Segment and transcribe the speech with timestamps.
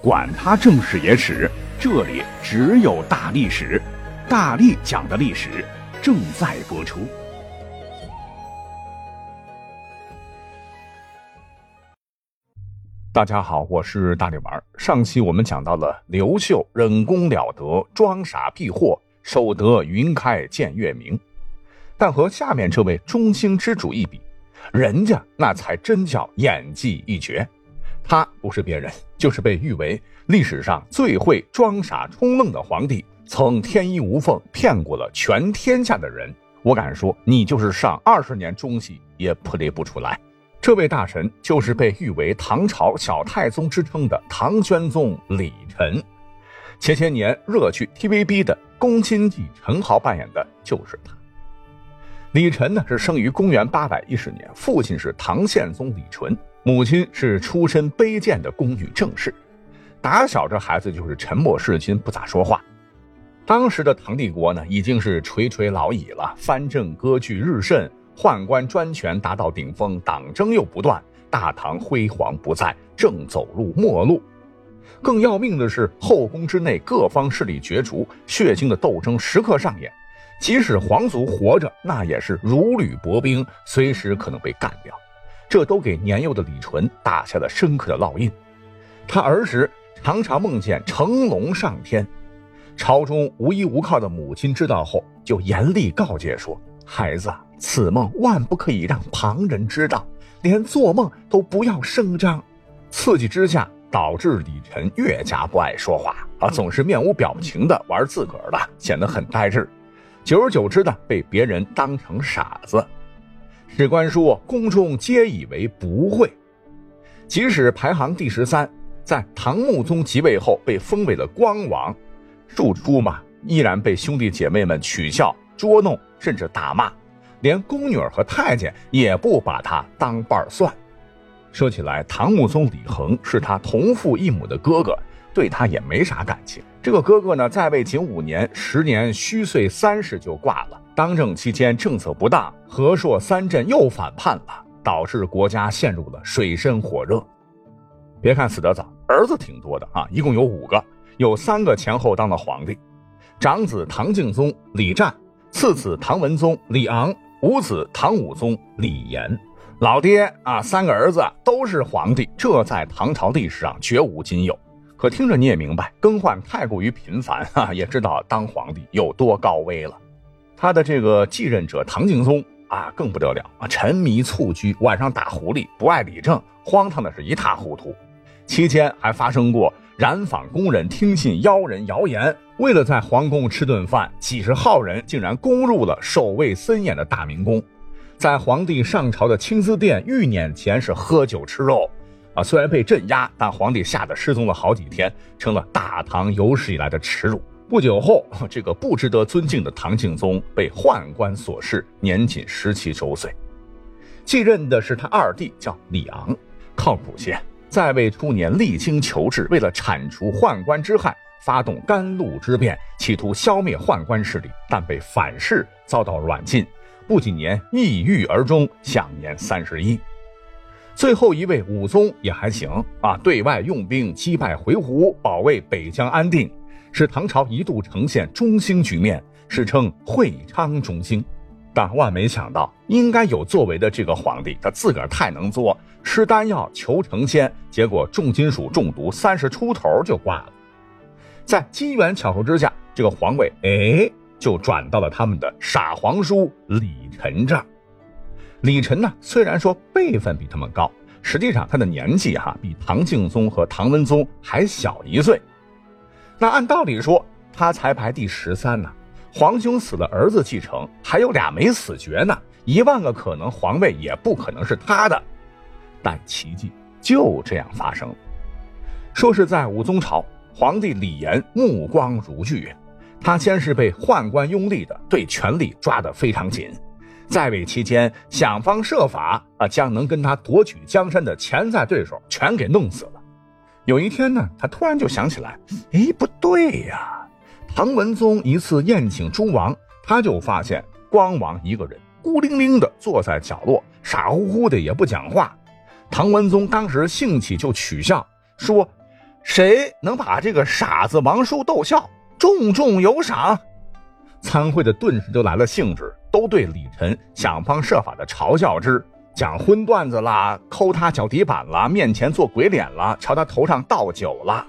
[0.00, 3.82] 管他正史野史，这里只有大历史，
[4.28, 5.64] 大力讲的历史
[6.00, 7.00] 正在播出。
[13.12, 14.62] 大家好，我是大力丸。
[14.76, 21.18] 上期我们讲到了刘秀忍功了得，装傻避祸，守得云开见月明。
[21.96, 24.20] 但和下面这位中兴之主一比，
[24.72, 27.44] 人家那才真叫演技一绝。
[28.02, 36.34] 他不是别人，就是被誉为历史上最会装傻充愣的皇帝，曾天衣无缝骗过了全天下的人。
[36.62, 40.18] 我敢说，你就是上二十年中戏也普离不出来。
[40.60, 46.02] 这位大神就是被誉为唐朝小太宗之称的唐玄宗李晨。
[46.80, 51.16] 前些年热剧 TVB 的《宫心计》，陈豪扮演的就是他。
[52.32, 56.36] 李晨呢是生于公元八百一十年，父亲是唐宪宗李纯，
[56.68, 59.34] 母亲是出身卑贱的宫女正室。
[60.02, 62.62] 打小这孩子就是沉默是金，不咋说话。
[63.46, 74.22] 当时的唐帝国呢已经是垂垂老矣了，藩镇割据日甚，宦官专权达到顶峰，党争又不断，大唐辉煌不再，正走入末路。
[75.00, 79.90] 更要命的是，后宫之内各方势力角逐，血腥的斗争时刻上演。
[80.38, 84.94] 即使皇族活着，那也是如履薄冰，随时可能被干掉。
[85.48, 88.30] 这都给年幼的李纯打下了深刻的烙印。
[89.06, 89.70] 他儿时
[90.02, 92.06] 常常梦见成龙上天，
[92.76, 100.06] 朝中无依无靠的母亲知道后，就严厉告诫说：“孩子，此梦万不可以让旁人知道，
[100.42, 102.42] 连做梦都不要声张。”
[102.90, 109.68] 刺激之下，导致李晨越加不爱说话啊，总是面无表情的玩自个儿的，显得很呆滞。
[110.22, 112.84] 久而久之的，被别人当成傻子。
[113.76, 116.32] 史官说，宫中皆以为不会。
[117.26, 118.68] 即使排行第十三，
[119.04, 121.94] 在唐穆宗即位后被封为了光王，
[122.48, 126.92] 庶出嘛，依然被兄弟姐妹们取笑、捉弄，甚至打骂。
[127.40, 130.72] 连宫女和太监也不把他当伴算。
[131.52, 134.96] 说起来，唐穆宗李恒是他同父异母的哥哥。
[135.34, 136.60] 对他也没啥感情。
[136.82, 140.80] 这个哥哥呢，在位仅五年，时年虚岁三十就挂了。
[140.98, 147.24] 当政期间政策不当，和硕三镇又反叛了，导致国家陷入了水深火热。
[148.20, 150.84] 别看死得早，儿子挺多的啊，一共有五个，
[151.16, 152.76] 有三个前后当了皇帝。
[153.38, 155.14] 长子唐敬宗李湛，
[155.52, 159.38] 次子唐文宗李昂，五子唐武宗李炎。
[159.78, 164.58] 老爹啊，三个儿子都是皇帝，这在唐朝历史上绝无仅有。
[164.96, 169.96] 可听着你也明白，更换太过于频繁哈，也知道当皇帝有多高危了。
[170.60, 177.94] 他的这个继任者唐敬宗啊，更不得了啊，沉迷蹴鞠，晚上打狐狸，不爱理政，荒唐的是一塌糊涂。
[178.44, 187.62] 期间还发生过染坊工人听信妖人谣言，为了在皇宫吃顿饭，几十号人竟然攻入了守卫森严的大明宫，
[188.16, 191.88] 在皇帝上朝的青丝殿御撵前是喝酒吃肉。
[192.34, 197.40] 啊，虽然被镇压，但皇帝吓得失踪了好几天，成了大唐有史以来的耻辱。
[197.68, 203.30] 不久后，这个不值得尊敬的唐敬宗被宦官所弑，年仅十七周岁。
[204.24, 206.34] 继任的是他二弟，叫李昂，
[206.74, 207.38] 靠谱些。
[207.68, 211.14] 在位初年，励精求治，为了铲除宦官之害，
[211.44, 216.66] 发动甘露之变，企图消灭宦官势力，但被反噬，遭到软禁，
[217.06, 220.00] 不几年抑郁而终，享年三十一。
[220.94, 226.50] 最后一位武宗也还行啊，对外用兵击败回鹘，保卫北疆安定，
[226.92, 231.24] 使唐朝一度呈现中兴局面，史称会昌中兴。
[231.74, 240.52] 但万没想到，应该有作为的这个皇帝，他自个儿太能作，吃丹药求成仙，结果重金属中毒，三十出头就挂了。
[241.44, 244.10] 在机缘巧合之下，这个皇位哎，
[244.40, 247.64] 就转到了他们的傻皇叔李晨这儿。
[248.62, 250.90] 李晨呢，虽然说辈分比他们高，
[251.22, 255.40] 实际上他的年纪哈比唐敬宗和唐文宗还小一岁。
[256.38, 258.88] 那按道理说，他才排第十三呢。
[259.34, 262.36] 皇兄死了，儿子继承，还有俩没死绝呢。
[262.64, 265.22] 一万个可能，皇位也不可能是他的。
[266.02, 266.70] 但奇迹
[267.00, 268.14] 就这样发生了。
[269.12, 270.24] 说是在武宗朝，
[270.54, 272.74] 皇帝李炎目光如炬，
[273.20, 276.70] 他先是被宦官拥立的，对权力抓得非常紧。
[277.28, 283.17] 在位期间，想方设法啊，将能跟他夺取江山的潜在对手全给弄死了。
[283.88, 285.58] 有一天呢，他突然就想起来，
[285.92, 287.26] 哎，不对呀！
[287.74, 289.74] 唐文宗一次宴请诸王，
[290.04, 295.56] 他就发现光王一个人孤零零的坐在角落，傻乎乎的也不讲话。
[296.10, 298.26] 唐文宗当时兴起就取笑
[298.58, 298.86] 说
[299.42, 303.58] ：“谁能把这个傻子王叔逗笑，重重有赏。
[304.42, 309.02] 参会的顿时就来了兴致，都对李晨想方设法的嘲笑之，
[309.38, 314.66] 讲荤段子啦，抠他脚底板啦，面前做鬼脸啦，朝他头上倒酒啦。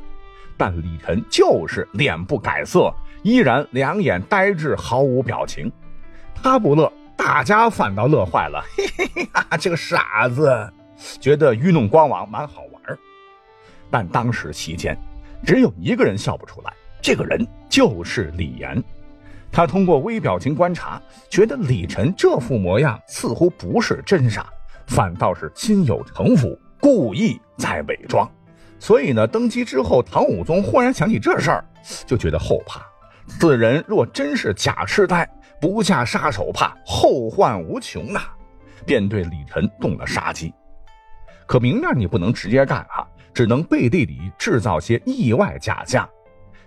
[0.56, 2.94] 但李晨就是脸不改色，
[3.24, 5.72] 依然两眼呆滞，毫无表情。
[6.36, 8.64] 他不乐，大家反倒乐坏了。
[8.78, 10.72] 嘿嘿嘿哈，这个傻子，
[11.20, 13.00] 觉得愚弄光王蛮好玩。
[13.90, 14.96] 但当时期间，
[15.44, 18.84] 只有一个人笑不出来，这个人就是李岩。
[19.52, 24.46] 他通过微表情观察，觉得李晨这副模样似乎不是真傻，
[24.90, 28.30] 反倒是心有城府，故意在伪装。
[28.80, 31.64] 所以呢，登基之后，唐武宗忽然想起这事儿，
[32.08, 32.82] 就觉得后怕。
[33.28, 35.30] 此人若真是假痴呆，
[35.62, 38.22] 不下杀手，怕后患无穷呐，
[38.86, 40.52] 便对李晨动了杀机。
[41.46, 46.10] 可明面你不能直接干啊，只能背地里制造些意外假象。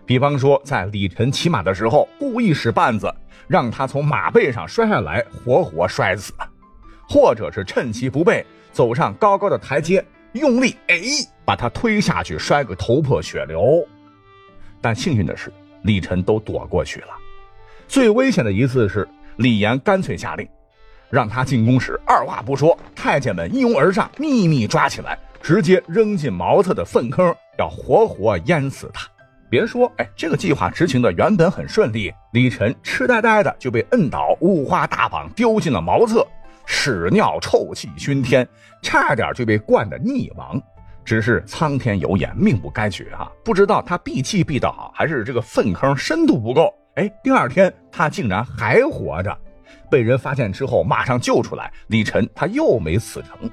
[0.06, 3.12] 比方说，在李晨骑马的时候，故意使绊子，
[3.48, 6.32] 让他从马背上摔下来，活活摔死；
[7.12, 8.42] 或者是趁其不备，
[8.72, 10.98] 走上高高的台阶，用力哎，
[11.44, 13.86] 把他推下去，摔个头破血流。
[14.80, 17.08] 但幸运的是，李晨都躲过去了。
[17.86, 19.06] 最危险的一次是，
[19.36, 20.48] 李岩干脆下令，
[21.10, 27.26] 让他进宫时二话不说，太监们一拥而上，秘密抓起来，直接扔进茅厕的粪坑，
[27.58, 29.06] 要活活淹死他。
[29.50, 36.26] 别说，哎，这个计划执行的原本很顺利，李晨痴呆呆的就被摁倒，五花大绑丢进了茅厕，
[36.66, 38.46] 屎尿臭气熏天，
[38.82, 40.60] 差点就被灌得溺亡。
[41.04, 43.28] 只是苍天有眼，命不该绝啊！
[43.44, 46.72] 不知道他闭气闭得好，还是这个粪坑深度不够。
[46.94, 49.36] 哎，第二天他竟然还活着，
[49.90, 53.50] 被人发现之后马上救出来，李晨他又没死成。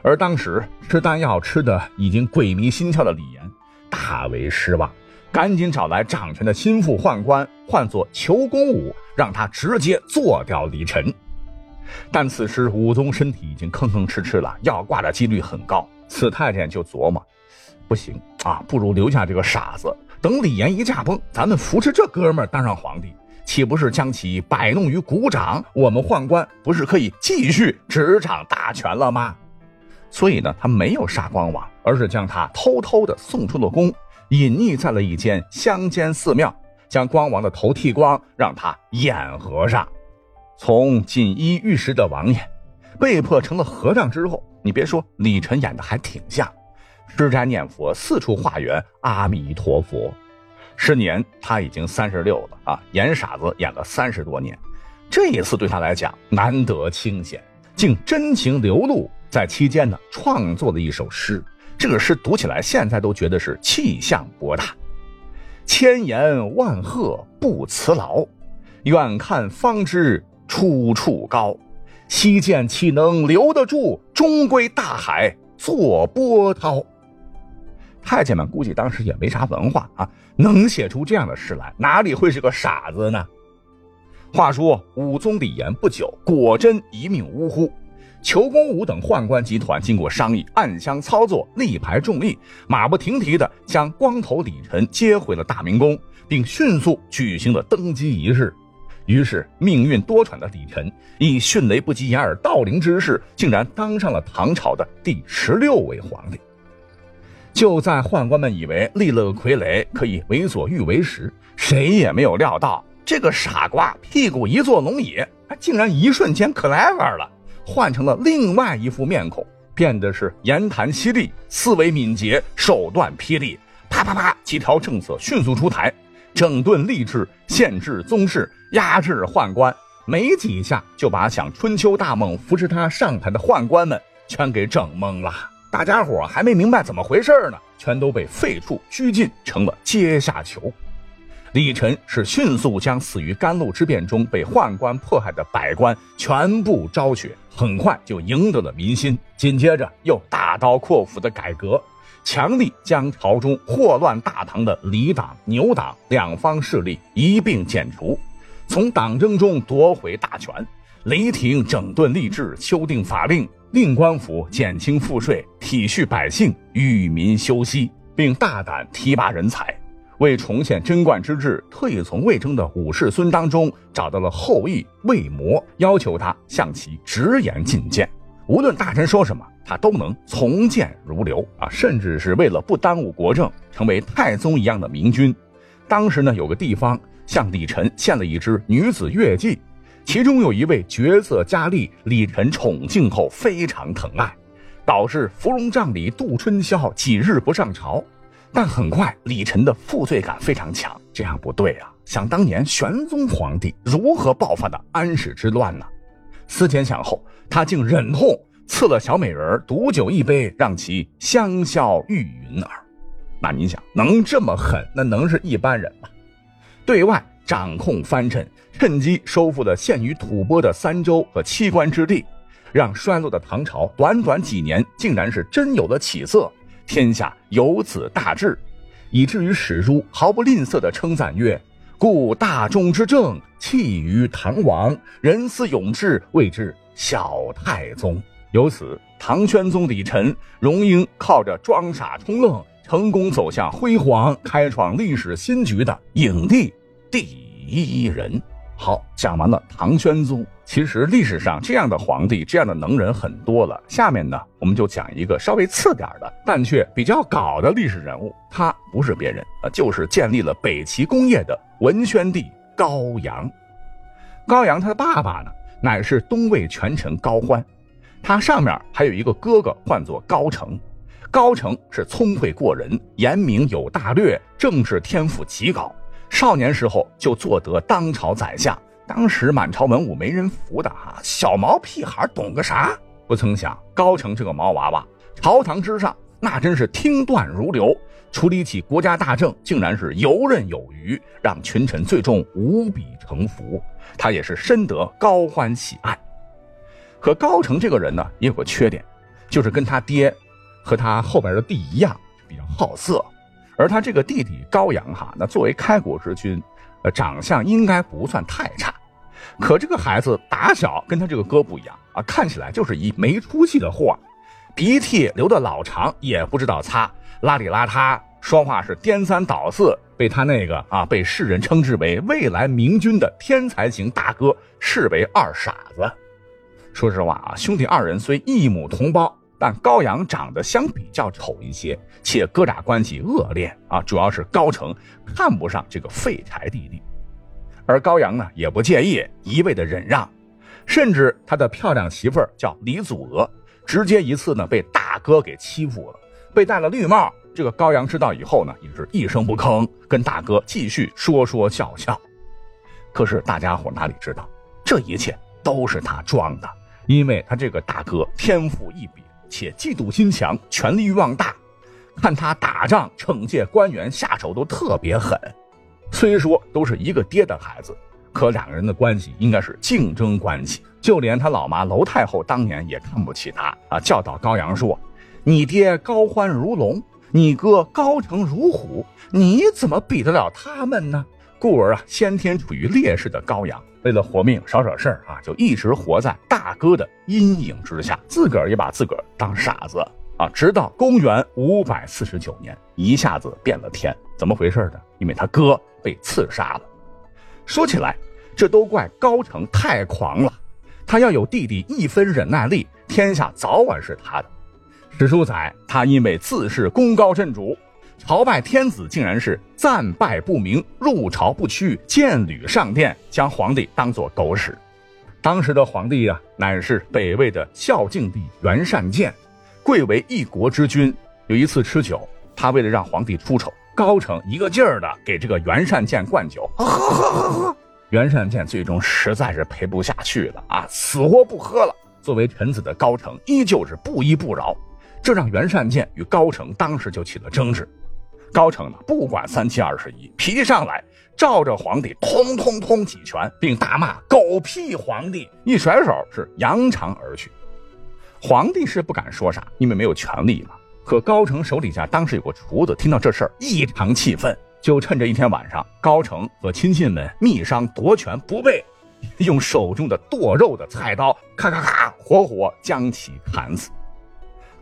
[0.00, 3.42] 而当时吃丹药吃的已经鬼迷心窍的李岩。
[3.90, 4.90] 大为失望，
[5.30, 11.12] 赶紧找来掌权的心腹宦官，唤作裘公武，让他直接做掉李晨。
[12.10, 15.86] 但此时武宗身体已经吭吭哧哧了，要挂的几率很高。
[16.08, 17.24] 此太监就琢磨：
[17.86, 23.12] 不行啊，不如留下这个傻子，等李岩一驾崩，咱们扶持这哥们儿当上皇帝，
[23.44, 25.64] 岂不是将其摆弄于股掌？
[25.74, 29.36] 我们宦官不是可以继续执掌大权了吗？
[30.10, 33.92] 所以呢，他没有杀光王，而是将他偷偷的送出了宫，
[34.30, 36.54] 隐匿在了一间乡间寺庙，
[36.88, 39.86] 将光王的头剃光，让他演和尚。
[40.58, 42.50] 从锦衣玉食的王爷，
[42.98, 46.52] 被迫成了和尚之后，你别说，李晨演的还挺像，
[47.16, 50.12] 吃斋念佛，四处化缘阿弥陀佛。
[50.74, 54.58] 十年他已经三十六了啊，演傻子演了三十多年，
[55.08, 57.40] 这一次对他来讲难得清闲，
[57.76, 59.08] 竟真情流露。
[59.30, 61.42] 在期间呢，创作了一首诗。
[61.76, 64.74] 这个诗读起来，现在都觉得是气象博大。
[65.64, 68.26] 千言万壑不辞劳，
[68.84, 71.56] 远看方知出处高。
[72.08, 74.00] 西涧岂能留得住？
[74.14, 76.82] 终归大海作波涛。
[78.02, 83.22] 太监们估计当时也没啥文化啊，能写出这样的诗来，哪里会是个傻子呢？
[84.32, 87.70] 话说武宗李炎不久，果真一命呜呼。
[88.22, 92.36] 裘公武等宦官集团经过商议，暗箱操作，力排众议，
[92.66, 95.96] 马不停蹄地将光头李晨接回了大明宫，
[96.26, 98.52] 并迅速举行了登基仪式。
[99.08, 106.38] 于是，命运多舛的李晨以迅雷不及掩耳盗铃之势，竟然当上了唐朝的第十六位皇帝。
[107.54, 115.24] 就在宦官们以为立了个傀儡可以为所欲为时，谁也没有料到，这个傻瓜屁股一坐龙椅，
[115.58, 117.26] 竟然一瞬间 clever 了。
[117.64, 125.90] 换成了另外一副面孔，变得是言谈犀利、思维敏捷、手段霹雳，啪啪啪，几条政策迅速出台，
[126.38, 129.74] 整顿吏治、限制宗室、压制宦官，
[130.06, 135.32] 没几下就把想春秋大梦扶持他上台的宦官们全给整懵了。
[135.68, 140.72] 大家伙还没明白怎么回事呢，全都被废黜拘禁，成了阶下囚。
[141.54, 149.18] 李晨是迅速将死于甘露之变中被宦官迫害的百官全部昭雪，很快就赢得了民心。
[149.36, 151.82] 紧接着又大刀阔斧的改革，
[152.24, 158.18] 强力将朝中祸乱大唐的李党、牛党两方势力一并剪除，
[158.66, 160.54] 从党争中夺回大权。
[161.04, 169.74] 雷霆整顿吏治，修订法令，令官府减轻赋税，体恤百姓，与民休息，并大胆提拔人才。
[170.18, 178.06] 为重现贞观之治，特意从魏征的武士孙当中找到了后羿魏魔，要求他向其直言进谏。
[178.48, 181.68] 无论大臣说什么，他都能从谏如流啊！
[181.68, 185.36] 甚至是为了不耽误国政，成为太宗一样的明君。
[185.86, 189.58] 当时呢，有个地方向李晨献了一支女子乐伎，
[190.02, 194.34] 其中有一位绝色佳丽，李晨宠幸后非常疼爱，
[194.86, 198.02] 导致芙蓉帐里度春宵，几日不上朝。
[198.50, 201.92] 但很快，李晨的负罪感非常强，这样不对啊！
[202.06, 205.84] 想当年玄宗皇帝如何爆发的安史之乱呢？
[206.46, 212.70] 思前想后，他竟忍痛赐了小美人毒酒一杯，让其香消玉殒耳。
[213.40, 216.08] 那你想，能这么狠，那能是一般人吗？
[216.84, 222.24] 对外掌控藩镇，趁机收复了陷于吐蕃的三州和七关之地，
[222.72, 226.50] 让衰落的唐朝短短几年竟然是真有了起色，
[226.86, 228.58] 天下由此大治，
[229.10, 231.60] 以至于史书毫不吝啬地称赞曰。
[231.96, 238.20] 故大众之政弃于唐王，人思永志，谓之小太宗。
[238.50, 246.74] 由此，唐宣宗李晨荣膺靠着装傻充愣，成功走向辉煌，开创历史新局的影帝
[247.08, 247.20] 第
[247.68, 248.42] 一人。
[248.76, 250.44] 好，讲完了唐宣宗。
[250.64, 253.80] 其实历史上这样的皇帝、这样的能人很多了。
[253.86, 258.34] 下面呢，我们就讲一个稍微次点的，但却比较搞的历史人物。
[258.50, 263.48] 他不是别人啊，就是建立了北齐功业的文宣帝高阳。
[264.48, 267.64] 高阳他的爸爸呢，乃是东魏权臣高欢，
[268.22, 270.78] 他上面还有一个哥哥，唤作高澄。
[271.30, 275.94] 高澄是聪慧过人，严明有大略，政治天赋极高。
[276.30, 282.98] 少年时候就做得当朝宰相，当时满朝文武没人服的哈，小毛屁孩懂个啥？
[283.26, 287.96] 不曾想高澄这个毛娃娃，朝堂之上那真是听断如流，
[288.30, 293.82] 处理起国家大政竟然是游刃有余，让群臣最终无比臣服。
[294.16, 296.18] 他也是深得高欢喜爱。
[297.20, 299.04] 可高澄这个人呢，也有个缺点，
[299.50, 300.32] 就是跟他爹
[300.84, 302.16] 和他后边的弟一样，
[302.46, 303.24] 比较好色。
[303.76, 306.62] 而他这个弟弟高阳哈，那作为开国之君，
[307.02, 308.94] 呃，长相应该不算太差。
[309.60, 314.16] 可这个孩子打小跟他这个哥不一样啊，看起来就是一没出息的货，
[314.78, 317.10] 鼻涕流的老长也不知道擦，
[317.42, 326.08] 邋里邋遢，说话是颠三倒四，被他那个啊被世人称之为未来明君的天才型大哥视为二傻子。
[326.92, 329.36] 说实话啊，兄弟二人虽一母同胞。
[329.58, 334.94] 但高阳长得相比较丑一些，且哥俩关系恶劣啊，主要是高成
[335.26, 337.02] 看不上这个废柴弟弟，
[337.84, 340.30] 而高阳呢也不介意，一味的忍让，
[340.86, 343.50] 甚至他的漂亮媳妇儿叫李祖娥，
[343.88, 346.20] 直接一次呢被大哥给欺负了，
[346.54, 347.32] 被戴了绿帽。
[347.54, 352.20] 这个高阳知道以后呢，也是一声不吭，跟大哥继续说说笑笑。
[353.14, 354.46] 可是大家伙哪里知道，
[354.84, 356.68] 这一切都是他装的，
[357.06, 359.24] 因为他这个大哥天赋异禀。
[359.48, 361.56] 且嫉妒心强，权力欲望大，
[362.16, 365.40] 看他打仗、惩戒官员，下手都特别狠。
[366.12, 367.96] 虽说都是一个爹的孩子，
[368.32, 370.82] 可两个人的关系应该是竞争关系。
[371.00, 374.98] 就连他老妈娄太后当年也看不起他啊，教导高阳说
[375.44, 381.24] ：“你爹高欢如龙，你哥高澄如虎，你怎么比得了他们呢？”
[381.60, 383.80] 故而啊，先天处于劣势的高阳。
[384.02, 389.98] 为了活命，少惹事儿啊，就一直活在大哥的阴影之下，自个儿也把自个儿当傻子
[390.36, 390.48] 啊。
[390.52, 395.00] 直到公元五百四十九年，一下子变了天，怎么回事呢？
[395.18, 396.80] 因为他哥被刺杀了。
[397.68, 398.16] 说起来，
[398.56, 400.50] 这都怪高澄太狂了，
[401.06, 404.48] 他要有弟弟一分忍耐力，天下早晚是他的。
[405.18, 407.76] 史书载，他因为自恃功高震主。
[408.16, 414.76] 朝拜天子竟然是战败不明，入朝不趋，见履上殿，将皇帝当作狗屎。
[415.42, 419.32] 当时的皇帝啊，乃是北魏的孝敬帝袁善见，
[419.82, 421.14] 贵为一国之君。
[421.48, 427.76] 有一次吃酒，他为了让皇帝出丑，高成一个劲儿的给这个袁善见灌酒，喝喝喝喝。
[428.10, 431.92] 袁善见最终实在是陪不下去了啊，死活不喝了。
[432.22, 434.72] 作为臣子的高成依旧是不依不饶，
[435.20, 437.88] 这让袁善见与高成当时就起了争执。
[438.52, 441.02] 高成呢，不管三七二十一，脾气上来，
[441.36, 447.50] 照着皇帝通通通几拳，并大骂狗屁皇帝，一甩手是扬长而去。
[448.40, 450.76] 皇帝是不敢说啥，因为没有权力嘛。
[451.08, 458.84] 可高澄手底下当时有个厨子，听到这事儿异常气愤，就趁着一天晚上，高澄和亲信们密商夺权不备，
[459.40, 463.90] 用手中的剁肉的菜刀，咔咔咔，活活将其砍死。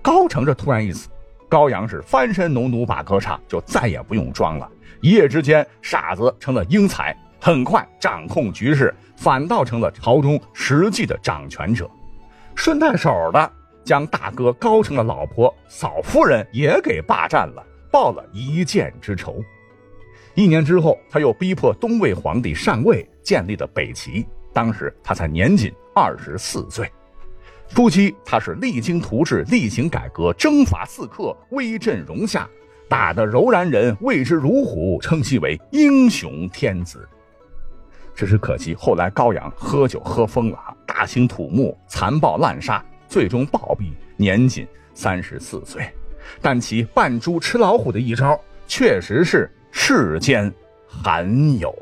[0.02, 1.08] 高澄这突然一死。
[1.48, 4.68] 高阳是翻身农奴把歌唱，就再也不用装了。
[5.00, 11.88] 一夜之间，傻子成了英才，很快掌控局势，反倒成了朝中实际的掌权者。
[12.56, 13.52] 顺带手的
[13.86, 19.40] 将大哥高成的老婆嫂夫人也给霸占了，报了一箭之仇。
[20.34, 24.26] 一年之后，他又逼迫东魏皇帝禅位，建立了北齐。
[24.52, 26.90] 当时他才年仅二十四岁。
[27.68, 32.48] 初期，他是励精图治，厉行改革，征伐刺客，威震戎下，
[32.88, 37.08] 打得柔然人畏之如虎，称其为英雄天子。
[38.14, 42.84] 只是可惜，后来高阳喝酒喝疯了，大兴土木，残暴滥杀，
[43.16, 45.90] 最终暴毙，年仅三十四岁。
[46.42, 49.50] 但其扮猪吃老虎的一招，确实是。
[49.70, 50.52] 世间
[50.86, 51.74] 罕有。